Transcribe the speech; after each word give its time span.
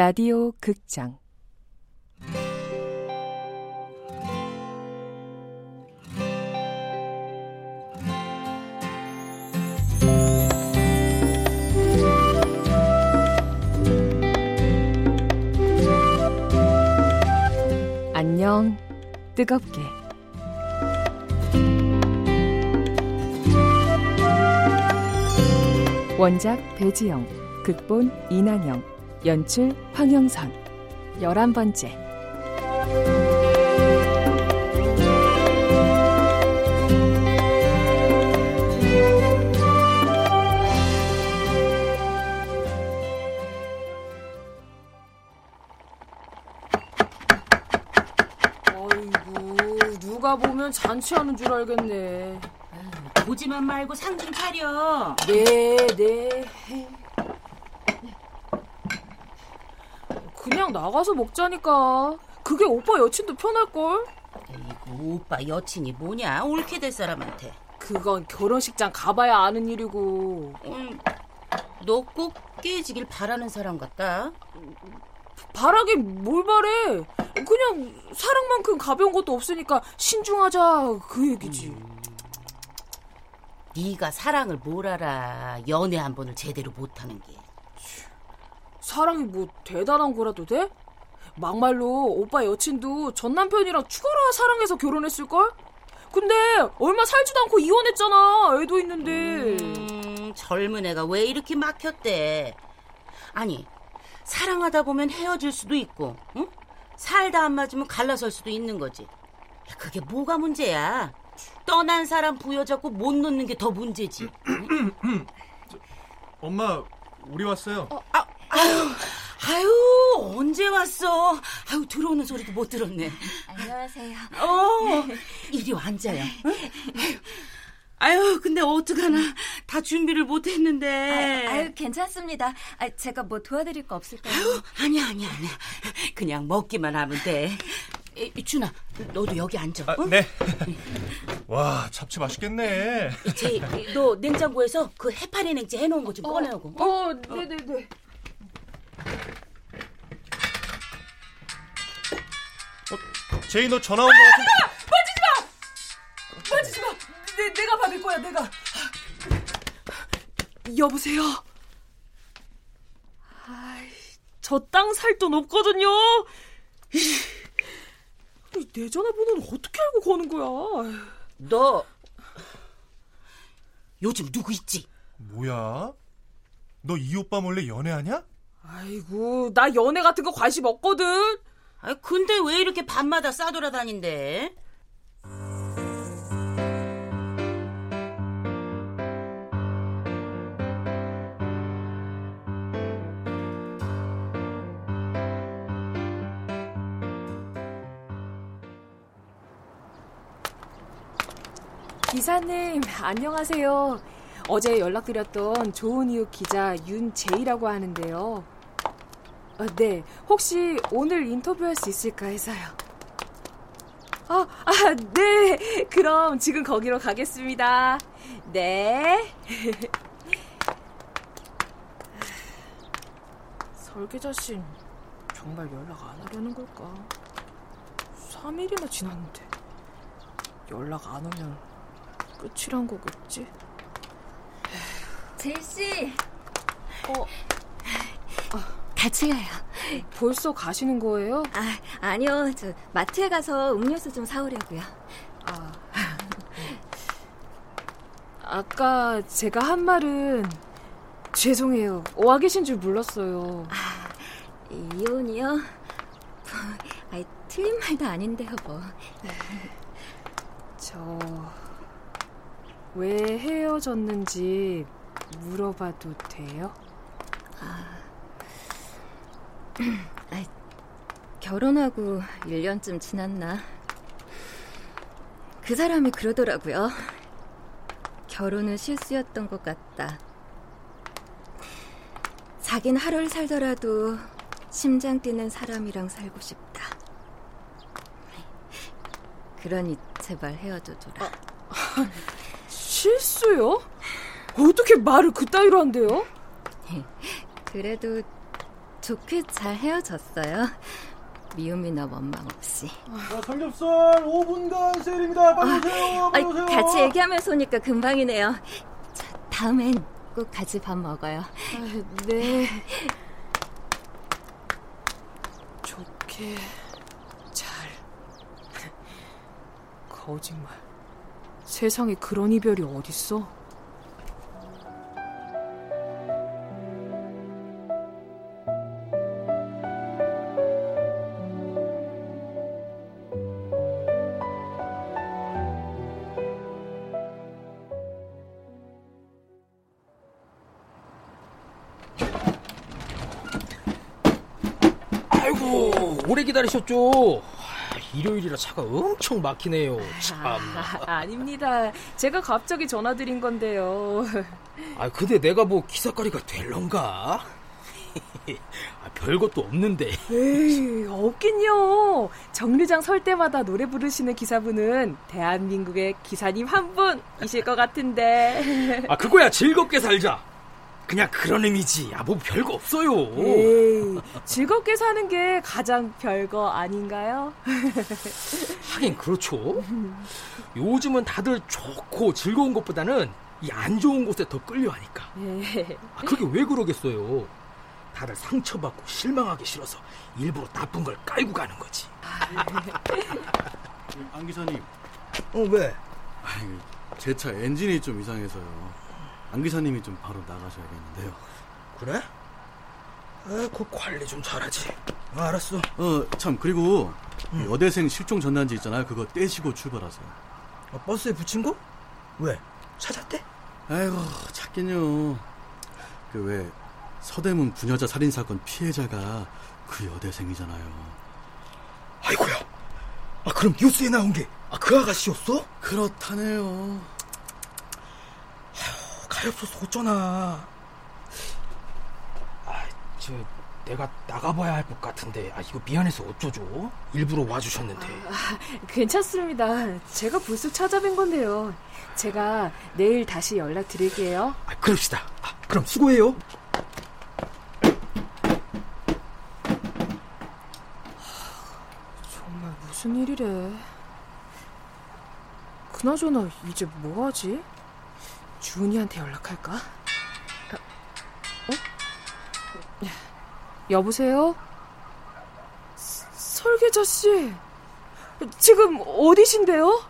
라디오 0.00 0.52
극장. 0.52 1.18
안녕 18.14 18.78
뜨겁게. 19.34 19.82
원작 26.18 26.58
배지영 26.78 27.26
극본 27.66 28.10
이난영 28.30 28.89
연출 29.24 29.74
황영선 29.92 30.50
열한 31.20 31.52
번째 31.52 31.96
아이고 48.66 49.98
누가 50.00 50.36
보면 50.36 50.72
잔치하는 50.72 51.36
줄 51.36 51.52
알겠네. 51.52 52.40
보지만 53.26 53.64
말고 53.64 53.94
상 53.94 54.16
좀 54.18 54.30
차려. 54.32 55.16
네, 55.26 55.76
네. 55.96 56.44
그냥 60.70 60.84
나가서 60.84 61.14
먹자니까. 61.14 62.16
그게 62.42 62.64
오빠 62.64 62.98
여친도 62.98 63.34
편할걸? 63.34 64.06
에이구, 64.48 65.14
오빠 65.14 65.38
여친이 65.46 65.92
뭐냐? 65.92 66.44
옳게 66.44 66.78
될 66.78 66.92
사람한테. 66.92 67.52
그건 67.78 68.26
결혼식장 68.28 68.90
가봐야 68.92 69.36
아는 69.38 69.68
일이고. 69.68 70.54
음, 70.64 70.98
너 71.84 72.00
꼭 72.02 72.34
깨지길 72.62 73.06
바라는 73.06 73.48
사람 73.48 73.78
같다. 73.78 74.30
바라긴 75.54 76.22
뭘 76.22 76.44
바래. 76.44 77.02
그냥 77.34 77.94
사랑만큼 78.14 78.78
가벼운 78.78 79.12
것도 79.12 79.34
없으니까 79.34 79.82
신중하자 79.96 80.98
그 81.08 81.30
얘기지. 81.32 81.74
네가 83.76 84.10
사랑을 84.10 84.56
뭘 84.62 84.86
알아? 84.86 85.60
연애 85.68 85.96
한 85.96 86.14
번을 86.14 86.34
제대로 86.34 86.70
못하는 86.76 87.20
게. 87.20 87.34
사랑이 88.80 89.24
뭐 89.24 89.48
대단한 89.64 90.14
거라도 90.14 90.44
돼? 90.46 90.68
막말로 91.36 92.04
오빠 92.06 92.44
여친도 92.44 93.14
전 93.14 93.34
남편이랑 93.34 93.86
죽어라 93.88 94.32
사랑해서 94.32 94.76
결혼했을걸? 94.76 95.50
근데 96.12 96.34
얼마 96.78 97.04
살지도 97.04 97.40
않고 97.40 97.58
이혼했잖아. 97.60 98.58
애도 98.62 98.78
있는데. 98.80 99.62
음, 99.62 100.32
젊은 100.34 100.84
애가 100.86 101.04
왜 101.04 101.24
이렇게 101.24 101.54
막혔대? 101.54 102.56
아니, 103.32 103.64
사랑하다 104.24 104.82
보면 104.82 105.10
헤어질 105.10 105.52
수도 105.52 105.74
있고, 105.76 106.16
응? 106.36 106.48
살다 106.96 107.44
안 107.44 107.52
맞으면 107.52 107.86
갈라설 107.86 108.30
수도 108.32 108.50
있는 108.50 108.78
거지. 108.78 109.04
야, 109.04 109.74
그게 109.78 110.00
뭐가 110.00 110.36
문제야? 110.36 111.12
떠난 111.64 112.04
사람 112.04 112.36
부여잡고 112.38 112.90
못 112.90 113.14
놓는 113.14 113.46
게 113.46 113.54
더 113.54 113.70
문제지. 113.70 114.28
엄마, 116.40 116.82
우리 117.28 117.44
왔어요. 117.44 117.88
아, 118.12 118.19
아유, 118.50 118.88
아유, 119.48 120.34
언제 120.36 120.66
왔어? 120.68 121.40
아유, 121.70 121.86
들어오는 121.88 122.24
소리도 122.24 122.52
못 122.52 122.68
들었네. 122.68 123.10
안녕하세요. 123.46 124.16
어, 124.40 125.06
이리 125.52 125.72
와 125.72 125.82
앉아요. 125.84 126.22
응? 126.46 126.54
아유, 127.98 128.40
근데 128.42 128.60
어떡하나. 128.62 129.18
다 129.66 129.80
준비를 129.80 130.24
못 130.24 130.46
했는데. 130.46 130.88
아유, 130.88 131.48
아유, 131.48 131.74
괜찮습니다. 131.74 132.54
아, 132.78 132.88
제가 132.96 133.22
뭐 133.24 133.38
도와드릴 133.40 133.86
거 133.86 133.96
없을까요? 133.96 134.34
아유, 134.34 134.62
아니야, 134.80 135.06
아니야, 135.08 135.28
아니야. 135.28 135.50
그냥 136.14 136.48
먹기만 136.48 136.96
하면 136.96 137.18
돼. 137.22 137.50
에, 138.16 138.30
준아, 138.42 138.72
너도 139.12 139.36
여기 139.36 139.56
앉아. 139.56 139.84
아, 139.86 139.94
어? 139.96 140.04
네. 140.06 140.26
와, 141.46 141.88
잡채 141.90 142.20
맛있겠네. 142.20 143.10
제, 143.36 143.60
너 143.94 144.14
냉장고에서 144.16 144.90
그 144.98 145.12
해파리 145.12 145.54
냉채 145.54 145.78
해놓은 145.78 146.04
거 146.04 146.12
좀 146.12 146.24
꺼내오고. 146.24 146.74
어? 146.82 146.84
어, 146.84 147.12
네네네. 147.36 147.88
제이 153.50 153.68
너 153.68 153.80
전화 153.80 154.04
온거 154.04 154.14
같은데. 154.14 154.50
빠지지 156.48 156.80
마! 156.80 156.88
내, 157.36 157.52
내가 157.52 157.76
받을 157.78 158.00
거야, 158.02 158.18
내가. 158.18 158.50
여보세요? 160.76 161.22
저땅 164.40 164.94
살 164.94 165.18
돈 165.18 165.34
없거든요. 165.34 165.86
이, 166.92 168.66
내 168.72 168.88
전화번호는 168.88 169.42
어떻게 169.52 169.80
알고 169.80 170.00
거는 170.00 170.28
거야? 170.28 171.00
너 171.38 171.86
요즘 174.02 174.30
누구 174.32 174.52
있지? 174.52 174.86
뭐야? 175.18 175.92
너 176.82 176.96
이 176.96 177.14
오빠 177.16 177.40
몰래 177.40 177.66
연애하냐? 177.66 178.24
아이고, 178.62 179.52
나 179.54 179.72
연애 179.74 180.02
같은 180.02 180.24
거 180.24 180.32
관심 180.32 180.64
없거든. 180.66 181.38
아 181.82 181.94
근데 181.94 182.34
왜 182.46 182.60
이렇게 182.60 182.84
밤마다 182.84 183.32
싸돌아다닌대? 183.32 184.54
기사님, 202.12 202.82
안녕하세요. 203.00 204.00
어제 204.48 204.78
연락드렸던 204.78 205.72
좋은 205.72 206.10
이웃 206.10 206.30
기자 206.30 206.76
윤재희라고 206.86 207.68
하는데요. 207.68 208.44
어, 209.60 209.66
네, 209.76 210.02
혹시 210.26 210.80
오늘 210.90 211.26
인터뷰할 211.26 211.76
수 211.76 211.90
있을까 211.90 212.24
해서요. 212.24 212.56
아, 214.28 214.46
아, 214.64 214.72
네. 215.12 215.84
그럼 215.90 216.38
지금 216.38 216.62
거기로 216.62 216.98
가겠습니다. 216.98 217.98
네. 218.54 219.34
설계자씨 223.74 224.62
정말 225.34 225.70
연락 225.70 226.04
안 226.04 226.18
하려는 226.22 226.54
걸까? 226.54 226.90
3일이나 228.30 228.90
지났는데 228.90 229.46
연락 230.70 231.06
안 231.06 231.16
오면 231.26 231.58
끝이란 232.38 232.86
거겠지? 232.86 233.46
제일 235.36 235.62
씨. 235.62 236.14
어, 237.08 237.26
같이 239.00 239.30
가요. 239.30 239.40
벌써 240.18 240.52
가시는 240.52 240.98
거예요? 240.98 241.42
아, 241.54 241.76
아니요. 242.06 242.52
저 242.54 242.70
마트에 242.92 243.30
가서 243.30 243.72
음료수 243.72 244.12
좀 244.12 244.26
사오려고요. 244.26 244.80
아. 245.46 245.72
아까 248.44 249.22
제가 249.26 249.60
한 249.60 249.84
말은 249.86 250.44
죄송해요. 251.32 252.04
와 252.16 252.36
계신 252.36 252.62
줄 252.62 252.76
몰랐어요. 252.76 253.66
이혼이요? 254.70 255.58
아, 257.12 257.22
틀린 257.48 257.78
말도 257.78 258.04
아닌데요, 258.06 258.50
뭐. 258.66 258.82
저 260.76 261.18
왜 262.96 263.38
헤어졌는지 263.38 264.84
물어봐도 265.38 266.12
돼요? 266.28 266.74
결혼하고 271.50 272.22
1년쯤 272.42 273.00
지났나? 273.00 273.58
그 275.62 275.74
사람이 275.74 276.12
그러더라고요. 276.12 276.90
결혼은 278.28 278.76
실수였던 278.76 279.48
것 279.48 279.62
같다. 279.62 280.18
자긴 282.60 282.96
하루를 282.96 283.28
살더라도 283.28 284.16
심장 284.70 285.18
뛰는 285.18 285.50
사람이랑 285.50 286.08
살고 286.08 286.38
싶다. 286.40 286.84
그러니 289.60 289.96
제발 290.20 290.54
헤어져 290.54 290.96
줘라. 291.00 291.32
실수요? 292.68 293.82
어떻게 294.56 294.94
말을 294.94 295.32
그따위로 295.32 295.80
한대요? 295.80 296.24
그래도 297.64 298.22
좋게 299.00 299.42
잘 299.50 299.74
헤어졌어요. 299.76 300.68
미움이나 301.56 302.06
원망 302.10 302.44
없이. 302.46 302.88
자, 303.28 303.40
삼겹살 303.42 303.86
5분간 304.24 305.02
세일입니다. 305.02 305.54
빨리 305.56 305.78
오세요. 305.78 306.30
빨리 306.32 306.44
아, 306.44 306.48
오세요. 306.48 306.66
같이 306.66 306.98
얘기하면서 307.00 307.50
오니까 307.52 307.78
금방이네요. 307.78 308.54
자, 309.14 309.26
다음엔 309.50 310.04
꼭 310.34 310.48
같이 310.52 310.78
밥 310.78 310.96
먹어요. 310.96 311.40
아, 311.40 312.02
네. 312.26 312.66
좋게 315.82 316.54
잘. 317.52 317.68
거짓말. 320.08 320.68
세상에 321.64 322.14
그런 322.14 322.52
이별이 322.52 322.82
어딨어? 322.82 323.48
오래 346.30 346.44
기다리셨죠? 346.44 347.42
일요일이라 348.14 348.56
차가 348.56 348.82
엄청 348.82 349.42
막히네요. 349.42 349.98
참. 350.20 350.38
아, 350.44 351.00
아닙니다. 351.06 351.90
제가 352.14 352.40
갑자기 352.40 352.86
전화드린 352.86 353.40
건데요. 353.40 354.24
아 354.96 355.08
근데 355.08 355.40
내가 355.40 355.64
뭐 355.64 355.84
기사거리가 355.84 356.38
될런가? 356.46 357.44
아, 359.02 359.08
별것도 359.14 359.62
없는데. 359.62 360.12
에이, 360.30 361.04
없긴요. 361.08 362.30
정류장 362.52 363.00
설 363.00 363.24
때마다 363.24 363.64
노래 363.64 363.86
부르시는 363.86 364.36
기사분은 364.36 365.16
대한민국의 365.26 366.14
기사님 366.22 366.64
한 366.66 366.94
분이실 366.94 367.64
것 367.64 367.74
같은데. 367.74 369.04
아 369.08 369.16
그거야 369.16 369.50
즐겁게 369.50 369.98
살자. 369.98 370.40
그냥 371.10 371.28
그런 371.32 371.64
의미지. 371.64 372.08
아 372.14 372.22
뭐 372.22 372.38
별거 372.40 372.74
없어요. 372.74 373.12
에이, 373.36 374.20
즐겁게 374.44 374.94
사는 374.94 375.26
게 375.28 375.60
가장 375.64 376.12
별거 376.20 376.68
아닌가요? 376.68 377.52
하긴 378.94 379.16
그렇죠. 379.18 379.82
요즘은 380.76 381.24
다들 381.24 381.60
좋고 381.66 382.32
즐거운 382.32 382.72
것보다는 382.72 383.28
이 383.62 383.70
안 383.72 383.98
좋은 383.98 384.24
곳에 384.24 384.48
더 384.48 384.64
끌려하니까. 384.64 385.24
예. 385.40 385.98
아, 386.16 386.20
그게 386.22 386.46
왜 386.50 386.64
그러겠어요? 386.64 387.44
다들 388.14 388.36
상처받고 388.36 389.02
실망하기 389.04 389.64
싫어서 389.64 389.98
일부러 390.38 390.66
나쁜 390.68 391.02
걸 391.02 391.16
깔고 391.26 391.52
가는 391.52 391.76
거지. 391.76 392.06
안 394.32 394.46
기사님, 394.46 394.80
어 395.54 395.58
왜? 395.70 395.92
제 397.18 397.34
차 397.34 397.50
엔진이 397.50 398.00
좀 398.00 398.20
이상해서요. 398.20 398.99
안 399.52 399.62
기사님이 399.62 400.02
좀 400.02 400.16
바로 400.22 400.40
나가셔야겠는데요. 400.46 401.32
그래? 401.98 402.22
아, 403.46 403.68
그 403.76 403.84
관리 403.90 404.26
좀 404.26 404.42
잘하지. 404.42 404.94
아, 405.36 405.44
알았어. 405.48 405.78
어, 405.96 406.24
참 406.38 406.56
그리고 406.58 407.12
여대생 407.68 408.08
실종 408.08 408.38
전단지 408.40 408.74
있잖아요. 408.76 409.06
그거 409.06 409.26
떼시고 409.26 409.74
출발하세요. 409.74 410.24
아, 410.92 410.98
버스에 410.98 411.32
붙인 411.32 411.62
거? 411.62 411.74
왜? 412.38 412.58
찾았대? 412.98 413.42
아이고, 413.88 414.16
찾긴요. 414.52 415.38
그 416.32 416.44
왜 416.44 416.64
서대문 417.22 417.74
부녀자 417.74 418.06
살인 418.06 418.30
사건 418.30 418.60
피해자가 418.64 419.46
그 419.88 420.06
여대생이잖아요. 420.06 421.10
아이고야. 422.22 422.54
아, 423.44 423.52
그럼 423.52 423.74
뉴스에 423.80 424.08
나온 424.10 424.32
게, 424.32 424.46
아, 424.70 424.78
그 424.78 424.96
아가씨였어? 424.98 425.64
그렇다네요. 425.80 427.00
가엾어서 429.40 429.78
어쩌나. 429.82 430.66
아, 432.66 432.84
저, 433.18 433.32
내가 433.86 434.08
나가봐야 434.26 434.74
할 434.74 434.84
것 434.84 435.00
같은데, 435.00 435.50
아, 435.56 435.60
이거 435.60 435.80
미안해서 435.84 436.24
어쩌죠? 436.24 436.90
일부러 437.12 437.42
와주셨는데. 437.50 438.06
괜찮습니다. 438.86 439.66
제가 440.12 440.38
불쑥 440.38 440.72
찾아뵌 440.72 441.16
건데요. 441.16 441.74
제가 442.16 442.70
내일 442.94 443.24
다시 443.24 443.56
연락 443.56 443.88
드릴게요. 443.88 444.54
아, 444.66 444.74
그럽시다. 444.76 445.22
아, 445.42 445.54
그럼 445.68 445.84
수고해요. 445.86 446.34
정말 452.32 452.72
무슨 452.86 453.16
일이래. 453.16 453.72
그나저나 455.92 456.48
이제 456.68 456.86
뭐 457.02 457.26
하지? 457.26 457.62
주은이한테 458.60 459.20
연락할까? 459.20 459.72
어? 459.72 459.76
여보세요? 463.90 464.54
스- 465.96 466.26
설계자 466.32 467.02
씨. 467.04 467.52
지금 468.58 469.00
어디신데요? 469.04 470.02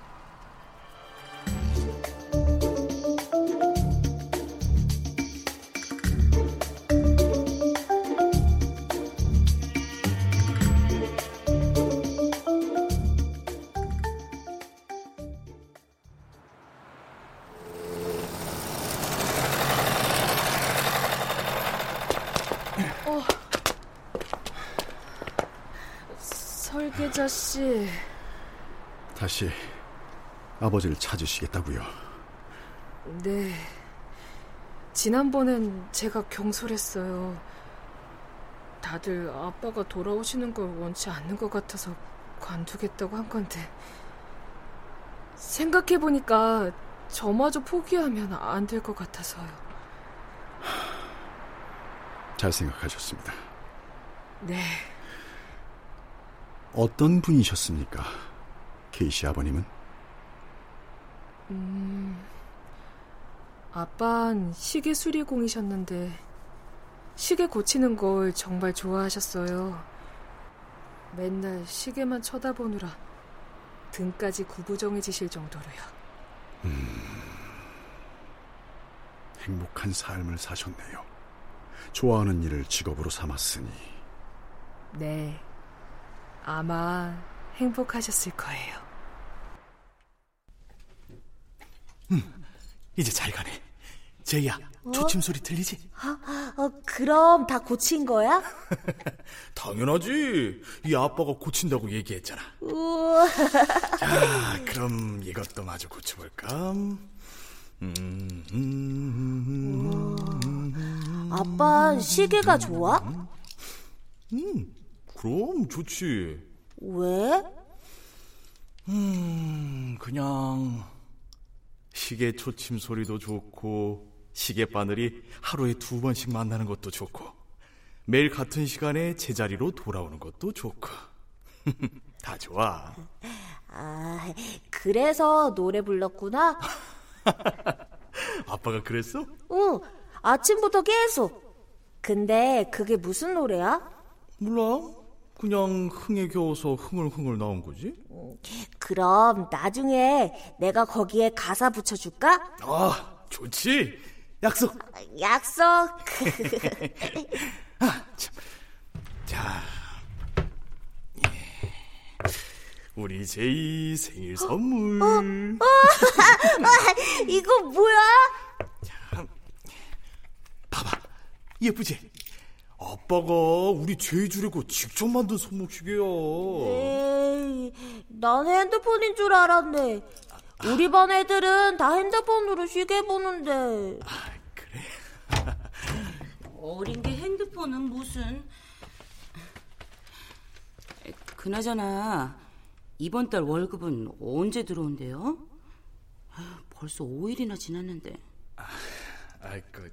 설계자 27.21 27.29
씨. 27.29 27.87
다시 29.15 29.51
아버지를 30.61 30.97
찾으시겠다고요. 30.97 31.83
네. 33.23 33.53
지난번엔 34.95 35.89
제가 35.93 36.25
경솔했어요. 36.29 37.39
다들 38.81 39.31
아빠가 39.31 39.83
돌아오시는 39.83 40.55
걸 40.55 40.67
원치 40.79 41.11
않는 41.11 41.37
것 41.37 41.51
같아서 41.51 41.95
관두겠다고 42.41 43.17
한 43.17 43.29
건데. 43.29 43.71
생각해 45.37 45.99
보니까 45.99 46.71
저마저 47.09 47.61
포기하면 47.61 48.33
안 48.33 48.67
될 48.67 48.83
것 48.83 48.95
같아서요. 48.97 49.49
잘 52.39 52.51
생각하셨습니다. 52.53 53.33
네. 54.41 54.63
어떤 56.75 57.21
분이셨습니까? 57.21 58.03
케이시 58.93 59.27
아버님은? 59.27 59.65
음, 61.51 62.17
아빠는 63.73 64.53
시계 64.53 64.95
수리공이셨는데 64.95 66.13
시계 67.17 67.47
고치는 67.47 67.97
걸 67.97 68.33
정말 68.33 68.73
좋아하셨어요. 68.73 69.83
맨날 71.17 71.67
시계만 71.67 72.23
쳐다보느라 72.23 72.97
등까지 73.91 74.45
구부정해지실 74.45 75.29
정도로요. 75.29 76.01
행복한 79.41 79.93
삶을 79.93 80.39
사셨네요. 80.39 81.05
좋아하는 81.93 82.43
일을 82.45 82.65
직업으로 82.67 83.11
삼았으니 83.11 83.69
네, 84.93 85.41
아마 86.51 87.17
행복하셨을 87.57 88.33
거예요. 88.33 88.81
이제 92.97 93.13
잘 93.13 93.31
가네. 93.31 93.63
제이야, 94.25 94.59
초침 94.93 95.21
소리 95.21 95.39
들리지? 95.41 95.79
어, 96.57 96.69
그럼 96.85 97.47
다 97.47 97.61
고친 97.61 98.05
거야? 98.05 98.43
당연하지. 99.55 100.61
이 100.87 100.95
아빠가 100.95 101.35
고친다고 101.35 101.91
얘기했잖아. 101.93 102.43
우와. 102.61 103.29
자, 103.99 104.65
그럼 104.67 105.23
이것도 105.23 105.63
마저 105.63 105.89
고쳐볼까? 105.89 106.73
음, 106.73 107.09
음, 107.83 108.45
음, 108.53 110.17
아빠 111.33 111.97
시계가 111.99 112.59
좋아? 112.59 112.99
음, 114.33 114.75
그럼 115.21 115.69
좋지. 115.69 116.41
왜? 116.79 117.43
음, 118.89 119.99
그냥 120.01 120.83
시계 121.93 122.33
초침 122.33 122.79
소리도 122.79 123.19
좋고 123.19 124.11
시계 124.33 124.65
바늘이 124.65 125.23
하루에 125.43 125.75
두 125.75 126.01
번씩 126.01 126.33
만나는 126.33 126.65
것도 126.65 126.91
좋고 126.91 127.23
매일 128.07 128.31
같은 128.31 128.65
시간에 128.65 129.15
제자리로 129.15 129.73
돌아오는 129.73 130.19
것도 130.19 130.53
좋고. 130.53 130.89
다 132.25 132.39
좋아. 132.39 132.91
아, 133.69 134.35
그래서 134.71 135.55
노래 135.55 135.83
불렀구나? 135.83 136.59
아빠가 138.49 138.83
그랬어? 138.83 139.27
응, 139.53 139.81
아침부터 140.23 140.81
계속. 140.81 141.43
근데 142.01 142.71
그게 142.73 142.97
무슨 142.97 143.35
노래야? 143.35 143.87
몰라. 144.39 145.00
그냥 145.41 145.89
흥에 145.91 146.29
겨워서 146.29 146.75
흥얼흥얼 146.75 147.39
나온 147.39 147.63
거지? 147.63 147.95
그럼 148.79 149.49
나중에 149.51 150.35
내가 150.59 150.85
거기에 150.85 151.31
가사 151.31 151.71
붙여줄까? 151.71 152.57
아, 152.61 153.25
좋지. 153.31 153.99
약속. 154.43 154.79
약속. 155.19 155.65
아, 157.81 158.05
참. 158.17 158.35
자, 159.25 159.63
예. 161.27 161.31
우리 162.95 163.27
제이 163.27 163.97
생일 163.97 164.37
선물. 164.37 165.03
어? 165.03 165.23
이거 167.27 167.63
뭐야? 167.63 167.99
봐봐, 170.69 171.01
예쁘지? 171.63 172.10
아빠가 172.81 173.33
우리 173.71 173.95
제이 173.97 174.29
주려고 174.31 174.67
직접 174.67 175.07
만든 175.07 175.37
손목시계야. 175.37 175.99
에이, 176.01 177.73
난 178.09 178.47
핸드폰인 178.47 179.15
줄 179.15 179.35
알았네. 179.35 180.01
우리 180.65 180.91
반 180.91 181.11
애들은 181.11 181.77
다 181.77 181.93
핸드폰으로 181.95 182.67
시계 182.67 183.03
보는데. 183.03 183.99
어린 186.57 187.03
게 187.03 187.11
핸드폰은 187.11 187.83
무슨? 187.83 188.45
에, 191.05 191.13
그나저나 191.37 192.39
이번 192.99 193.29
달 193.29 193.43
월급은 193.43 194.13
언제 194.21 194.63
들어온대요? 194.65 195.37
벌써 196.71 197.05
5일이나 197.05 197.59
지났는데. 197.59 198.15
아, 198.57 199.61
그, 199.71 199.93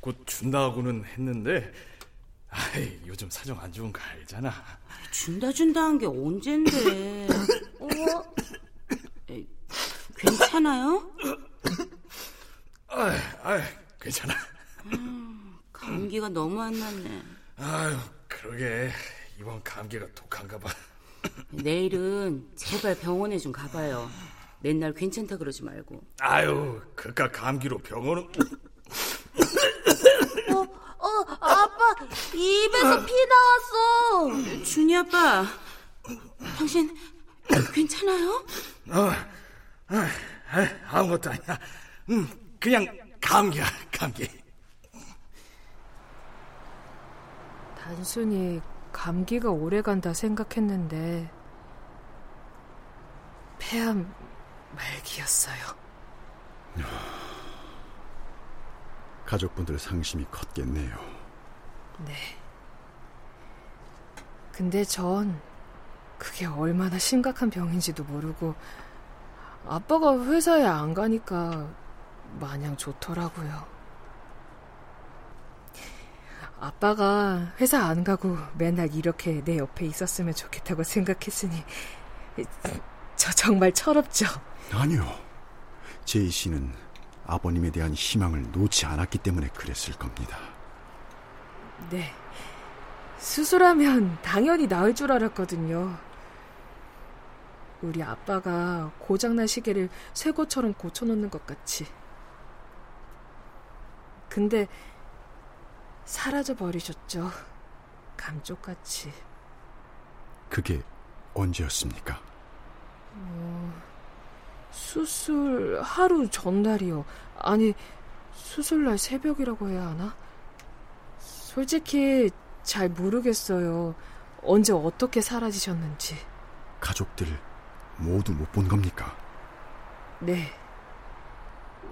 곧 0.00 0.16
준다고는 0.26 1.04
했는데, 1.04 1.72
아이, 2.56 3.00
요즘 3.06 3.28
사정 3.30 3.58
안 3.60 3.72
좋은 3.72 3.92
거 3.92 4.00
알잖아. 4.00 4.52
준다 5.10 5.50
준다 5.50 5.82
한 5.82 5.98
게 5.98 6.06
언젠데? 6.06 7.26
어? 7.80 7.88
에, 9.30 9.44
괜찮아요? 10.16 11.10
아, 12.88 13.10
아, 13.42 13.60
괜찮아. 14.00 14.34
감기가 15.72 16.28
너무 16.28 16.60
안 16.62 16.78
났네. 16.78 17.22
아유, 17.56 17.96
그러게. 18.28 18.92
이번 19.40 19.60
감기가 19.64 20.06
독한가 20.14 20.58
봐. 20.58 20.70
내일은 21.50 22.48
제발 22.54 22.96
병원에 22.98 23.36
좀 23.38 23.50
가봐요. 23.50 24.08
맨날 24.60 24.94
괜찮다 24.94 25.36
그러지 25.38 25.64
말고. 25.64 26.00
아유, 26.20 26.80
그깟 26.94 27.32
감기로 27.32 27.78
병원은. 27.78 28.28
어, 30.98 31.24
아빠, 31.40 31.94
입에서 32.34 33.04
피 33.04 33.12
나왔어. 33.26 34.64
준이 34.64 34.96
아빠, 34.96 35.44
당신 36.58 36.96
괜찮아요? 37.72 38.44
어, 38.90 39.10
아, 39.88 40.08
아, 40.50 40.68
아무것도 40.90 41.30
아니야. 41.30 41.58
음, 42.10 42.28
그냥 42.60 42.86
감기야, 43.20 43.64
감기. 43.92 44.28
단순히 47.78 48.60
감기가 48.92 49.50
오래 49.50 49.82
간다 49.82 50.14
생각했는데 50.14 51.30
폐암 53.58 54.14
말기였어요. 54.74 55.84
가족분들 59.26 59.78
상심이 59.78 60.24
컸겠네요. 60.30 61.13
네. 61.98 62.14
근데 64.52 64.84
전 64.84 65.40
그게 66.18 66.46
얼마나 66.46 66.98
심각한 66.98 67.50
병인지도 67.50 68.04
모르고 68.04 68.54
아빠가 69.66 70.18
회사에 70.24 70.64
안 70.64 70.94
가니까 70.94 71.68
마냥 72.38 72.76
좋더라고요. 72.76 73.74
아빠가 76.60 77.52
회사 77.60 77.84
안 77.84 78.04
가고 78.04 78.38
맨날 78.56 78.94
이렇게 78.94 79.42
내 79.44 79.58
옆에 79.58 79.86
있었으면 79.86 80.34
좋겠다고 80.34 80.82
생각했으니 80.82 81.62
저 83.16 83.30
정말 83.32 83.72
철없죠. 83.72 84.26
아니요. 84.72 85.06
제이 86.04 86.30
씨는 86.30 86.72
아버님에 87.26 87.70
대한 87.70 87.92
희망을 87.92 88.50
놓지 88.52 88.86
않았기 88.86 89.18
때문에 89.18 89.48
그랬을 89.48 89.94
겁니다. 89.94 90.53
네. 91.90 92.12
수술하면 93.18 94.18
당연히 94.22 94.66
나을 94.66 94.94
줄 94.94 95.10
알았거든요. 95.12 95.96
우리 97.82 98.02
아빠가 98.02 98.90
고장난 98.98 99.46
시계를 99.46 99.88
새 100.12 100.32
것처럼 100.32 100.74
고쳐놓는 100.74 101.30
것 101.30 101.46
같이. 101.46 101.86
근데 104.28 104.66
사라져 106.04 106.54
버리셨죠. 106.54 107.30
감쪽같이. 108.16 109.12
그게 110.48 110.82
언제였습니까? 111.34 112.20
어, 113.14 113.82
수술 114.70 115.80
하루 115.82 116.28
전날이요. 116.28 117.04
아니, 117.38 117.74
수술날 118.32 118.98
새벽이라고 118.98 119.68
해야 119.68 119.88
하나? 119.88 120.14
솔직히 121.54 122.30
잘 122.64 122.88
모르겠어요. 122.88 123.94
언제 124.42 124.72
어떻게 124.72 125.20
사라지셨는지. 125.20 126.16
가족들 126.80 127.28
모두 127.96 128.32
못 128.32 128.50
본 128.50 128.66
겁니까? 128.66 129.16
네. 130.18 130.50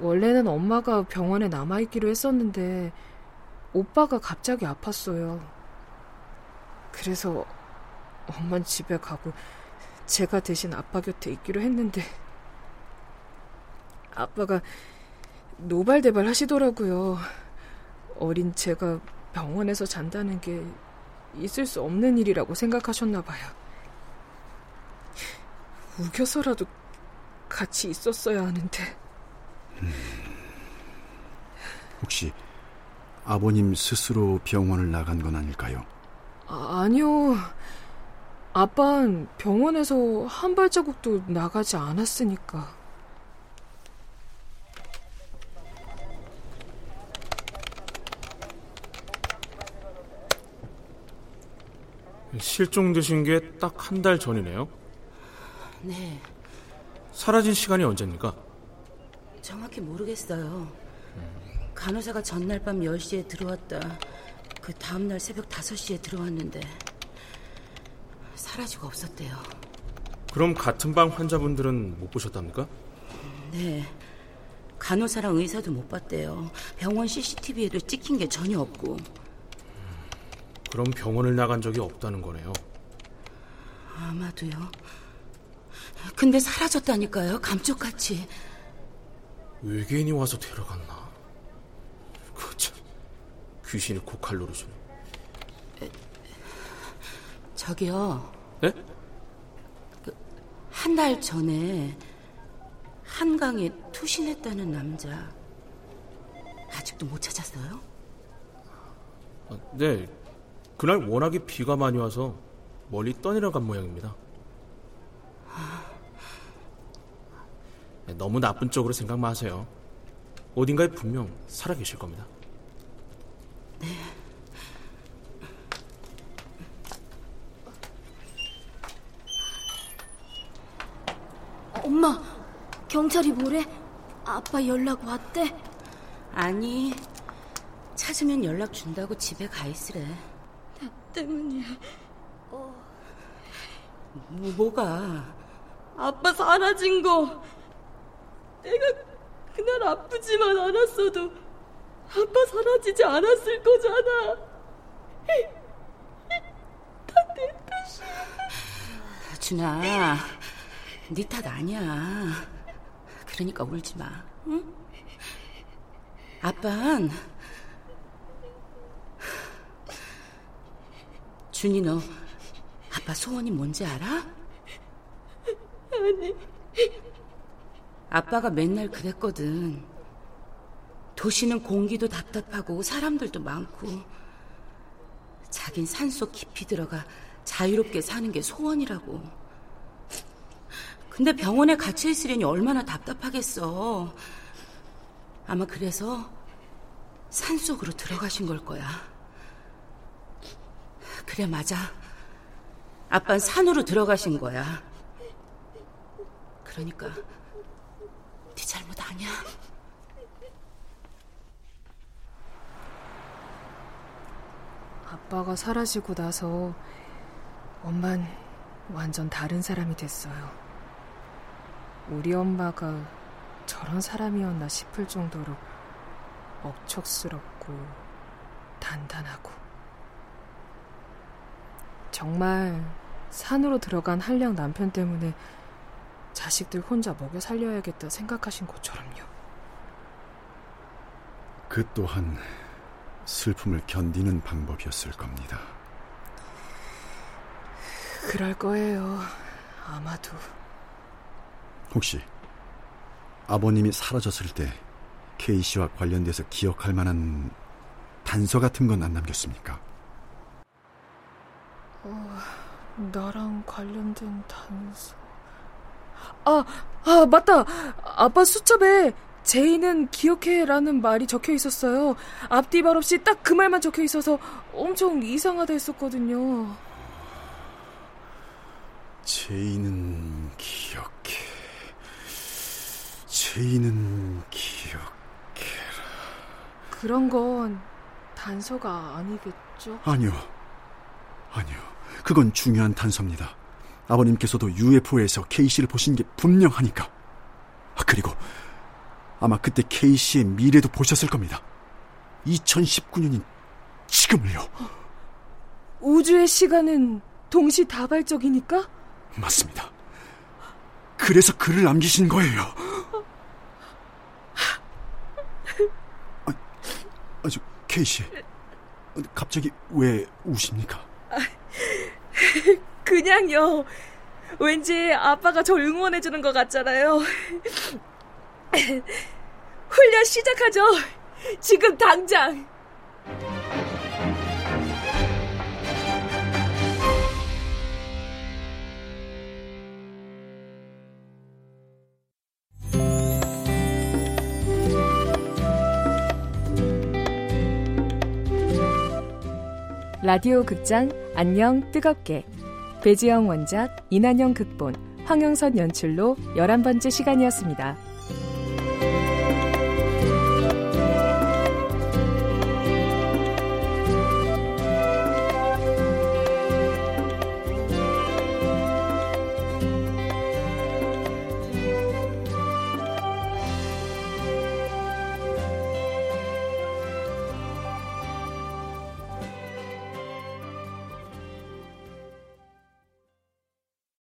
원래는 0.00 0.48
엄마가 0.48 1.02
병원에 1.04 1.46
남아있기로 1.46 2.08
했었는데, 2.08 2.92
오빠가 3.72 4.18
갑자기 4.18 4.66
아팠어요. 4.66 5.40
그래서 6.90 7.44
엄만 8.26 8.64
집에 8.64 8.96
가고, 8.96 9.32
제가 10.06 10.40
대신 10.40 10.74
아빠 10.74 11.00
곁에 11.00 11.30
있기로 11.30 11.60
했는데, 11.60 12.02
아빠가 14.12 14.60
노발대발 15.58 16.26
하시더라고요. 16.26 17.16
어린 18.18 18.52
제가 18.56 18.98
병원에서 19.32 19.84
잔다는 19.86 20.40
게 20.40 20.62
있을 21.36 21.66
수 21.66 21.80
없는 21.82 22.18
일이라고 22.18 22.54
생각하셨나 22.54 23.22
봐요. 23.22 23.46
우겨서라도 25.98 26.66
같이 27.48 27.90
있었어야 27.90 28.42
하는데. 28.46 28.96
혹시 32.02 32.32
아버님 33.24 33.74
스스로 33.74 34.40
병원을 34.44 34.90
나간 34.90 35.22
건 35.22 35.36
아닐까요? 35.36 35.84
아, 36.48 36.82
아니요. 36.82 37.36
아빠는 38.52 39.28
병원에서 39.38 40.26
한 40.26 40.54
발자국도 40.54 41.22
나가지 41.26 41.76
않았으니까. 41.76 42.81
실종되신 52.38 53.24
게 53.24 53.40
딱 53.58 53.74
한 53.78 54.02
달 54.02 54.18
전이네요. 54.18 54.68
네, 55.82 56.20
사라진 57.12 57.52
시간이 57.54 57.84
언제입니까? 57.84 58.34
정확히 59.42 59.80
모르겠어요. 59.80 60.70
간호사가 61.74 62.22
전날 62.22 62.60
밤 62.62 62.80
10시에 62.80 63.26
들어왔다. 63.28 63.98
그 64.60 64.72
다음날 64.74 65.18
새벽 65.18 65.48
5시에 65.48 66.00
들어왔는데 66.00 66.60
사라지고 68.36 68.86
없었대요. 68.86 69.36
그럼 70.32 70.54
같은 70.54 70.94
방 70.94 71.08
환자분들은 71.08 71.98
못 72.00 72.10
보셨답니까? 72.10 72.68
네. 73.52 73.84
간호사랑 74.78 75.36
의사도 75.36 75.70
못 75.72 75.88
봤대요. 75.88 76.50
병원 76.76 77.06
CCTV에도 77.06 77.80
찍힌 77.80 78.18
게 78.18 78.28
전혀 78.28 78.58
없고. 78.60 78.96
그럼 80.72 80.84
병원을 80.86 81.36
나간 81.36 81.60
적이 81.60 81.80
없다는 81.80 82.22
거네요. 82.22 82.50
아마도요. 83.94 84.52
근데 86.16 86.40
사라졌다니까요. 86.40 87.42
감쪽같이. 87.42 88.26
외계인이 89.60 90.10
와서 90.12 90.38
데려갔나? 90.38 91.12
그 92.34 92.56
참 92.56 92.74
귀신이 93.68 93.98
코칼 93.98 94.38
노릇이네. 94.38 94.70
저기요. 97.54 98.32
네? 98.62 98.72
그, 100.02 100.16
한달 100.70 101.20
전에 101.20 101.94
한강에 103.04 103.70
투신했다는 103.92 104.72
남자 104.72 105.30
아직도 106.70 107.04
못 107.04 107.20
찾았어요? 107.20 107.78
아, 109.50 109.58
네. 109.74 110.08
그날 110.82 110.96
워낙에 111.08 111.38
비가 111.38 111.76
많이 111.76 111.96
와서 111.96 112.34
멀리 112.88 113.14
떠내려 113.22 113.52
간 113.52 113.62
모양입니다. 113.62 114.16
네, 118.04 118.14
너무 118.14 118.40
나쁜 118.40 118.68
쪽으로 118.68 118.92
생각 118.92 119.16
마세요. 119.16 119.64
어딘가에 120.56 120.88
분명 120.88 121.32
살아계실 121.46 122.00
겁니다. 122.00 122.26
네. 123.78 123.86
엄마, 131.74 132.20
경찰이 132.88 133.30
뭐래? 133.30 133.64
아빠 134.24 134.66
연락 134.66 135.06
왔대? 135.06 135.56
아니, 136.34 136.92
찾으면 137.94 138.44
연락 138.44 138.72
준다고 138.72 139.14
집에 139.14 139.46
가 139.46 139.64
있으래. 139.66 140.31
나 141.12 141.20
때문이야. 141.20 141.64
어. 142.50 142.82
뭐, 144.30 144.52
뭐가? 144.52 145.34
아빠 145.98 146.32
사라진 146.32 147.02
거. 147.02 147.42
내가 148.62 148.86
그날 149.54 149.82
아프지만 149.88 150.56
않았어도 150.58 151.30
아빠 152.10 152.46
사라지지 152.46 153.04
않았을 153.04 153.62
거잖아. 153.62 154.36
다 157.06 157.14
내 157.36 157.48
탓이야. 157.66 158.06
준아, 159.38 160.16
네 161.10 161.24
탓 161.28 161.46
아니야. 161.46 161.82
그러니까 163.26 163.64
울지 163.64 163.98
마, 163.98 164.24
응? 164.46 164.74
아빤 166.40 167.10
준이 171.62 171.80
너 171.80 172.00
아빠 172.92 173.14
소원이 173.14 173.52
뭔지 173.52 173.84
알아? 173.86 174.26
아니. 175.92 176.34
아빠가 178.10 178.50
맨날 178.50 178.90
그랬거든. 178.90 179.80
도시는 181.14 181.62
공기도 181.62 182.08
답답하고 182.08 182.82
사람들도 182.82 183.38
많고 183.38 183.86
자긴 185.50 185.86
산속 185.86 186.32
깊이 186.32 186.66
들어가 186.66 187.04
자유롭게 187.44 188.00
사는 188.00 188.32
게 188.32 188.42
소원이라고. 188.42 189.22
근데 191.10 191.32
병원에 191.36 191.76
갇혀 191.76 192.08
있으려니 192.08 192.42
얼마나 192.42 192.84
답답하겠어. 192.84 194.12
아마 195.46 195.64
그래서 195.64 196.28
산속으로 197.30 197.92
들어가신 197.92 198.46
걸 198.46 198.64
거야. 198.64 199.11
그래, 201.32 201.46
맞아. 201.46 201.76
아빤 203.08 203.38
산으로 203.38 203.86
들어가신 203.86 204.38
거야. 204.38 204.62
그러니까 206.62 207.06
네 208.54 208.66
잘못 208.66 208.94
아니야. 209.00 209.30
아빠가 215.10 215.56
사라지고 215.56 216.12
나서 216.14 216.74
엄만 217.82 218.28
완전 218.92 219.30
다른 219.30 219.62
사람이 219.62 219.96
됐어요. 219.96 220.50
우리 222.10 222.34
엄마가 222.34 222.94
저런 223.64 224.02
사람이었나 224.02 224.68
싶을 224.68 225.08
정도로 225.08 225.56
억척스럽고 226.62 227.72
단단하고 228.80 229.61
정말 232.22 232.80
산으로 233.30 233.78
들어간 233.78 234.20
한량 234.20 234.54
남편 234.54 234.92
때문에 234.92 235.34
자식들 236.32 236.80
혼자 236.82 237.16
먹여 237.18 237.40
살려야겠다 237.40 238.08
생각하신 238.08 238.68
것처럼요. 238.68 239.24
그 241.68 241.84
또한 241.94 242.38
슬픔을 243.24 243.82
견디는 243.88 244.40
방법이었을 244.42 245.10
겁니다. 245.12 245.58
그럴 248.30 248.54
거예요. 248.54 249.18
아마도. 249.84 250.30
혹시 251.92 252.22
아버님이 253.48 253.90
사라졌을 253.90 254.46
때 254.54 254.72
케이 255.38 255.60
씨와 255.60 255.88
관련돼서 255.88 256.44
기억할 256.50 256.94
만한 256.94 257.50
단서 258.22 258.60
같은 258.60 258.86
건 258.86 259.02
안 259.02 259.12
남겼습니까? 259.12 259.80
어, 262.04 262.38
나랑 263.12 263.62
관련된 263.66 264.42
단서. 264.48 265.14
아, 266.44 266.64
아, 267.04 267.26
맞다. 267.26 267.64
아빠 268.16 268.44
수첩에 268.44 269.12
제이는 269.44 270.08
기억해라는 270.08 271.00
말이 271.02 271.26
적혀 271.26 271.52
있었어요. 271.52 272.14
앞뒤 272.48 272.82
말 272.82 272.96
없이 272.96 273.22
딱 273.22 273.42
그 273.42 273.54
말만 273.54 273.80
적혀 273.80 274.02
있어서 274.02 274.38
엄청 274.72 275.20
이상하다 275.22 275.72
했었거든요. 275.72 276.74
제이는 279.24 280.50
기억해. 280.56 281.38
제이는 283.26 284.42
기억해라. 284.50 285.12
그런 286.90 287.28
건 287.28 287.80
단서가 288.36 289.16
아니겠죠? 289.16 289.98
아니요. 290.04 290.32
아니요. 291.52 291.91
그건 292.22 292.52
중요한 292.52 292.94
단서입니다. 292.94 293.56
아버님께서도 294.08 294.72
UFO에서 294.72 295.44
케이씨를 295.44 295.88
보신 295.88 296.14
게 296.14 296.24
분명하니까. 296.36 297.04
아, 297.96 298.02
그리고 298.06 298.32
아마 299.40 299.56
그때 299.58 299.82
케이씨의 299.88 300.44
미래도 300.44 300.88
보셨을 300.88 301.28
겁니다. 301.28 301.60
2019년인 302.46 303.42
지금을요. 304.06 304.68
우주의 306.00 306.46
시간은 306.46 307.20
동시다발적이니까? 307.50 308.88
맞습니다. 309.36 309.90
그래서 311.16 311.56
글을 311.56 311.84
남기신 311.84 312.28
거예요. 312.28 312.62
아, 316.46 316.52
아주 317.44 317.60
케이씨, 317.86 318.24
갑자기 319.34 319.70
왜 319.90 320.26
우십니까? 320.44 321.11
그냥요. 323.04 323.84
왠지 324.58 325.12
아빠가 325.12 325.62
절 325.62 325.80
응원해주는 325.80 326.40
것 326.40 326.52
같잖아요. 326.52 327.20
훈련 329.88 330.24
시작하죠. 330.24 330.80
지금 331.60 331.96
당장. 331.96 332.66
라디오 350.24 350.64
극장 350.64 351.10
안녕 351.34 351.90
뜨겁게 351.90 352.44
배지영 353.02 353.48
원작 353.48 354.06
이난영 354.08 354.54
극본 354.54 354.94
황영선 355.24 355.76
연출로 355.76 356.36
11번째 356.54 357.10
시간이었습니다. 357.10 358.11